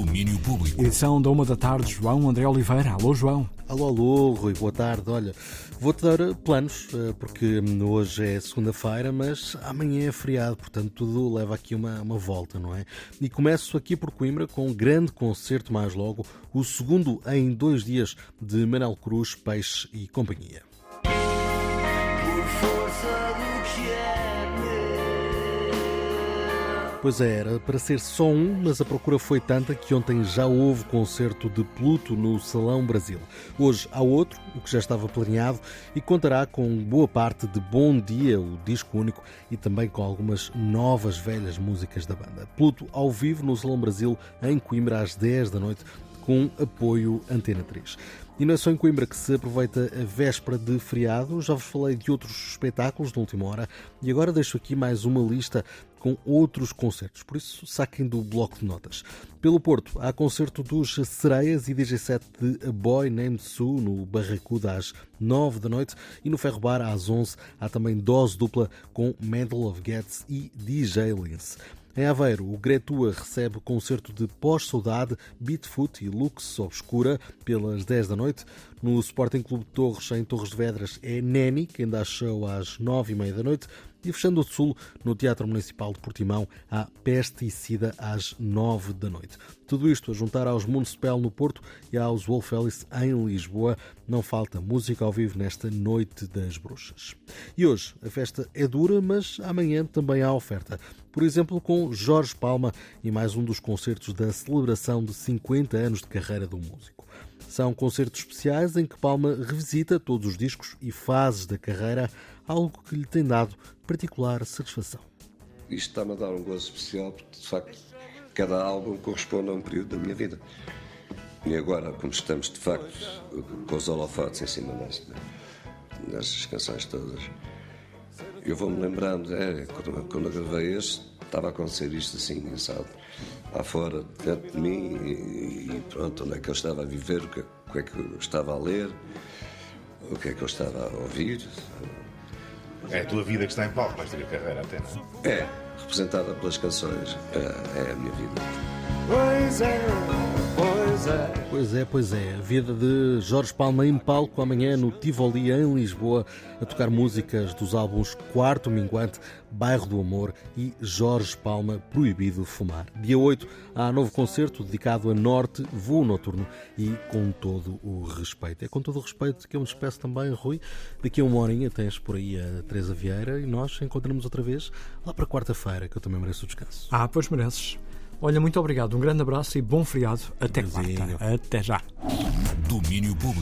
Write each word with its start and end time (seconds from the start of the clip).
Domínio 0.00 0.38
Público. 0.38 0.80
Edição 0.80 1.20
da 1.20 1.28
uma 1.28 1.44
da 1.44 1.54
tarde, 1.54 1.92
João 1.92 2.26
André 2.26 2.48
Oliveira. 2.48 2.92
Alô, 2.92 3.14
João. 3.14 3.46
Alô, 3.68 3.88
alô, 3.88 4.32
Rui, 4.32 4.54
boa 4.54 4.72
tarde. 4.72 5.10
Olha, 5.10 5.34
vou-te 5.78 6.02
dar 6.02 6.34
planos, 6.36 6.88
eh, 6.94 7.12
porque 7.18 7.60
hoje 7.82 8.24
é 8.24 8.40
segunda-feira, 8.40 9.12
mas 9.12 9.58
amanhã 9.62 10.08
é 10.08 10.12
feriado, 10.12 10.56
portanto 10.56 10.90
tudo 10.90 11.34
leva 11.34 11.54
aqui 11.54 11.74
uma, 11.74 12.00
uma 12.00 12.16
volta, 12.16 12.58
não 12.58 12.74
é? 12.74 12.86
E 13.20 13.28
começo 13.28 13.76
aqui 13.76 13.94
por 13.94 14.10
Coimbra 14.10 14.48
com 14.48 14.68
um 14.68 14.72
grande 14.72 15.12
concerto 15.12 15.70
mais 15.70 15.94
logo, 15.94 16.24
o 16.50 16.64
segundo 16.64 17.20
em 17.26 17.52
dois 17.52 17.84
dias 17.84 18.16
de 18.40 18.64
Manel 18.64 18.96
Cruz, 18.96 19.34
Peixe 19.34 19.86
e 19.92 20.08
Companhia. 20.08 20.69
Pois 27.02 27.18
é, 27.18 27.38
era 27.38 27.58
para 27.58 27.78
ser 27.78 27.98
só 27.98 28.24
um, 28.24 28.60
mas 28.62 28.78
a 28.78 28.84
procura 28.84 29.18
foi 29.18 29.40
tanta 29.40 29.74
que 29.74 29.94
ontem 29.94 30.22
já 30.22 30.44
houve 30.44 30.84
concerto 30.84 31.48
de 31.48 31.64
Pluto 31.64 32.14
no 32.14 32.38
Salão 32.38 32.84
Brasil. 32.84 33.18
Hoje 33.58 33.88
há 33.90 34.02
outro, 34.02 34.38
o 34.54 34.60
que 34.60 34.70
já 34.70 34.78
estava 34.78 35.08
planeado, 35.08 35.58
e 35.96 36.00
contará 36.02 36.44
com 36.44 36.76
boa 36.84 37.08
parte 37.08 37.46
de 37.46 37.58
Bom 37.58 37.98
Dia, 37.98 38.38
o 38.38 38.58
disco 38.66 38.98
único, 38.98 39.24
e 39.50 39.56
também 39.56 39.88
com 39.88 40.02
algumas 40.02 40.52
novas 40.54 41.16
velhas 41.16 41.56
músicas 41.56 42.04
da 42.04 42.14
banda. 42.14 42.46
Pluto 42.54 42.86
ao 42.92 43.10
vivo 43.10 43.42
no 43.46 43.56
Salão 43.56 43.80
Brasil, 43.80 44.18
em 44.42 44.58
Coimbra, 44.58 45.00
às 45.00 45.16
10 45.16 45.48
da 45.48 45.58
noite, 45.58 45.82
com 46.20 46.50
apoio 46.60 47.22
Antena 47.30 47.62
3. 47.62 47.96
E 48.40 48.46
não 48.46 48.54
é 48.54 48.56
só 48.56 48.70
em 48.70 48.76
Coimbra 48.76 49.06
que 49.06 49.14
se 49.14 49.34
aproveita 49.34 49.92
a 49.94 50.02
véspera 50.02 50.56
de 50.56 50.78
feriado, 50.78 51.42
já 51.42 51.52
vos 51.52 51.64
falei 51.64 51.94
de 51.94 52.10
outros 52.10 52.52
espetáculos 52.52 53.12
de 53.12 53.18
última 53.18 53.44
hora 53.44 53.68
e 54.00 54.10
agora 54.10 54.32
deixo 54.32 54.56
aqui 54.56 54.74
mais 54.74 55.04
uma 55.04 55.20
lista 55.20 55.62
com 55.98 56.16
outros 56.24 56.72
concertos, 56.72 57.22
por 57.22 57.36
isso 57.36 57.66
saquem 57.66 58.08
do 58.08 58.22
bloco 58.22 58.58
de 58.58 58.64
notas. 58.64 59.04
Pelo 59.42 59.60
Porto, 59.60 60.00
há 60.00 60.10
concerto 60.10 60.62
dos 60.62 60.94
Sereias 61.06 61.68
e 61.68 61.74
DJ 61.74 61.98
set 61.98 62.24
de 62.40 62.66
A 62.66 62.72
Boy 62.72 63.10
Named 63.10 63.42
Sue 63.42 63.78
no 63.78 64.06
Barracuda 64.06 64.72
às 64.72 64.94
9 65.20 65.60
da 65.60 65.68
noite 65.68 65.94
e 66.24 66.30
no 66.30 66.38
Ferro 66.38 66.60
Bar 66.60 66.80
às 66.80 67.10
11 67.10 67.36
há 67.60 67.68
também 67.68 67.98
dose 67.98 68.38
dupla 68.38 68.70
com 68.94 69.14
Medal 69.20 69.64
of 69.64 69.82
Gets 69.84 70.24
e 70.26 70.50
DJ 70.54 71.12
Lince. 71.12 71.58
Em 71.96 72.06
Aveiro, 72.06 72.48
o 72.48 72.56
Gretua 72.56 73.10
recebe 73.10 73.58
o 73.58 73.60
concerto 73.60 74.12
de 74.12 74.28
Pós-Saudade, 74.28 75.16
Beatfoot 75.40 76.04
e 76.04 76.08
Lux 76.08 76.56
Obscura 76.60 77.18
pelas 77.44 77.84
10 77.84 78.06
da 78.06 78.14
noite. 78.16 78.44
No 78.80 78.98
Sporting 79.00 79.42
Clube 79.42 79.64
de 79.64 79.72
Torres, 79.72 80.08
em 80.12 80.22
Torres 80.22 80.50
de 80.50 80.56
Vedras, 80.56 81.00
é 81.02 81.20
Neni, 81.20 81.66
quem 81.66 81.88
dá 81.88 82.04
show 82.04 82.46
às 82.46 82.78
9 82.78 83.12
e 83.12 83.16
meia 83.16 83.32
da 83.32 83.42
noite. 83.42 83.66
E 84.04 84.12
fechando 84.12 84.40
o 84.40 84.44
Sul, 84.44 84.76
no 85.04 85.14
Teatro 85.14 85.46
Municipal 85.46 85.92
de 85.92 86.00
Portimão, 86.00 86.48
há 86.70 86.86
Pesticida 87.04 87.94
às 87.98 88.34
9 88.38 88.94
da 88.94 89.10
noite. 89.10 89.36
Tudo 89.66 89.90
isto 89.90 90.10
a 90.10 90.14
juntar 90.14 90.46
aos 90.46 90.64
Municipal 90.64 91.20
no 91.20 91.30
Porto 91.30 91.60
e 91.92 91.98
aos 91.98 92.24
Wolf 92.24 92.52
Alice 92.52 92.86
em 93.02 93.26
Lisboa. 93.26 93.76
Não 94.08 94.22
falta 94.22 94.60
música 94.60 95.04
ao 95.04 95.12
vivo 95.12 95.38
nesta 95.38 95.70
Noite 95.70 96.26
das 96.26 96.56
Bruxas. 96.56 97.14
E 97.56 97.66
hoje 97.66 97.94
a 98.02 98.08
festa 98.08 98.48
é 98.54 98.66
dura, 98.66 99.00
mas 99.00 99.38
amanhã 99.44 99.84
também 99.84 100.22
há 100.22 100.32
oferta. 100.32 100.80
Por 101.12 101.22
exemplo, 101.22 101.60
com 101.60 101.92
Jorge 101.92 102.34
Palma 102.34 102.72
e 103.04 103.10
mais 103.10 103.34
um 103.34 103.44
dos 103.44 103.60
concertos 103.60 104.14
da 104.14 104.32
celebração 104.32 105.04
de 105.04 105.12
50 105.12 105.76
anos 105.76 106.00
de 106.00 106.06
carreira 106.06 106.46
do 106.46 106.56
músico. 106.56 107.06
São 107.48 107.74
concertos 107.74 108.20
especiais 108.20 108.76
em 108.76 108.86
que 108.86 108.96
Palma 108.96 109.34
revisita 109.34 109.98
todos 109.98 110.28
os 110.28 110.38
discos 110.38 110.76
e 110.80 110.92
fases 110.92 111.46
da 111.46 111.58
carreira, 111.58 112.08
algo 112.46 112.80
que 112.88 112.94
lhe 112.94 113.04
tem 113.04 113.24
dado 113.24 113.56
particular 113.90 114.46
satisfação. 114.46 115.00
Isto 115.68 115.88
está-me 115.88 116.12
a 116.12 116.14
dar 116.14 116.28
um 116.28 116.44
gozo 116.44 116.68
especial 116.68 117.10
porque, 117.10 117.40
de 117.40 117.48
facto, 117.48 117.76
cada 118.34 118.62
álbum 118.62 118.96
corresponde 118.96 119.50
a 119.50 119.52
um 119.52 119.60
período 119.60 119.96
da 119.96 119.96
minha 119.96 120.14
vida. 120.14 120.38
E 121.44 121.56
agora, 121.56 121.92
como 121.94 122.12
estamos, 122.12 122.50
de 122.50 122.60
facto, 122.60 122.88
com 123.66 123.74
os 123.74 123.88
holofotes 123.88 124.42
em 124.42 124.46
cima 124.46 124.74
desta, 124.74 125.12
destas 126.06 126.46
canções 126.46 126.84
todas, 126.84 127.20
eu 128.44 128.54
vou-me 128.54 128.80
lembrando, 128.80 129.34
é, 129.34 129.66
quando, 129.66 130.08
quando 130.08 130.26
eu 130.26 130.44
gravei 130.44 130.76
este, 130.76 131.04
estava 131.24 131.48
a 131.48 131.50
acontecer 131.50 131.92
isto 131.92 132.16
assim, 132.16 132.56
sabe? 132.56 132.86
Lá 133.52 133.64
fora, 133.64 134.04
dentro 134.24 134.52
de 134.52 134.58
mim, 134.58 134.98
e, 135.04 135.76
e 135.76 135.84
pronto, 135.90 136.22
onde 136.22 136.34
é 136.34 136.38
que 136.38 136.48
eu 136.48 136.54
estava 136.54 136.82
a 136.82 136.86
viver, 136.86 137.24
o 137.24 137.28
que, 137.28 137.40
o 137.40 137.72
que 137.72 137.78
é 137.80 137.82
que 137.82 137.98
eu 137.98 138.18
estava 138.20 138.52
a 138.52 138.58
ler, 138.58 138.88
o 140.12 140.16
que 140.16 140.28
é 140.28 140.32
que 140.32 140.42
eu 140.42 140.46
estava 140.46 140.86
a 140.86 140.96
ouvir. 140.96 141.44
É 142.92 143.00
a 143.00 143.04
tua 143.04 143.22
vida 143.22 143.46
que 143.46 143.52
está 143.52 143.66
em 143.66 143.70
palco, 143.70 143.96
vais 143.96 144.10
ter 144.10 144.22
a 144.22 144.26
carreira 144.26 144.60
até, 144.60 144.78
não 144.78 145.02
é? 145.24 145.28
É, 145.28 145.46
representada 145.78 146.34
pelas 146.34 146.58
canções, 146.58 147.16
é, 147.32 147.38
é 147.38 147.92
a 147.92 147.94
minha 147.94 148.12
vida. 148.12 148.40
Pois 151.50 151.74
é, 151.74 151.84
pois 151.84 152.12
é. 152.12 152.34
A 152.34 152.40
vida 152.40 152.72
de 152.72 153.20
Jorge 153.20 153.52
Palma 153.52 153.84
em 153.84 153.98
palco 153.98 154.40
amanhã 154.40 154.76
no 154.76 154.92
Tivoli, 154.92 155.50
em 155.50 155.74
Lisboa, 155.74 156.24
a 156.60 156.64
tocar 156.64 156.88
músicas 156.88 157.52
dos 157.54 157.74
álbuns 157.74 158.14
Quarto 158.32 158.70
Minguante, 158.70 159.18
Bairro 159.50 159.84
do 159.84 160.00
Amor 160.00 160.32
e 160.56 160.72
Jorge 160.80 161.36
Palma, 161.36 161.82
Proibido 161.90 162.44
Fumar. 162.44 162.86
Dia 162.94 163.18
8 163.18 163.48
há 163.74 163.90
novo 163.90 164.12
concerto 164.12 164.62
dedicado 164.62 165.10
a 165.10 165.14
Norte, 165.14 165.64
Voo 165.72 166.04
Noturno 166.04 166.46
e 166.78 166.94
com 167.10 167.32
todo 167.32 167.80
o 167.82 168.04
respeito. 168.04 168.64
É 168.64 168.68
com 168.68 168.80
todo 168.80 169.00
o 169.00 169.02
respeito 169.02 169.48
que 169.48 169.56
eu 169.56 169.60
me 169.60 169.66
despeço 169.66 169.98
também, 169.98 170.30
Rui. 170.32 170.60
Daqui 171.02 171.20
a 171.20 171.24
uma 171.24 171.40
horinha 171.40 171.68
tens 171.68 171.98
por 171.98 172.14
aí 172.14 172.40
a 172.40 172.62
Teresa 172.62 172.94
Vieira 172.94 173.40
e 173.40 173.44
nós 173.44 173.76
encontramos 173.82 174.24
outra 174.24 174.40
vez 174.40 174.70
lá 175.04 175.12
para 175.12 175.26
quarta-feira, 175.26 175.88
que 175.88 175.96
eu 175.96 176.00
também 176.00 176.20
mereço 176.20 176.44
o 176.44 176.46
descanso. 176.46 176.86
Ah, 176.92 177.08
pois 177.08 177.28
mereces. 177.28 177.76
Olha, 178.22 178.40
muito 178.40 178.60
obrigado. 178.60 178.96
Um 178.96 179.00
grande 179.00 179.22
abraço 179.22 179.56
e 179.56 179.62
bom 179.62 179.84
feriado. 179.84 180.20
Até 180.38 180.62
quarta. 180.62 181.34
Até 181.34 181.62
já. 181.62 181.80
Domínio 182.68 183.14
Público. 183.16 183.38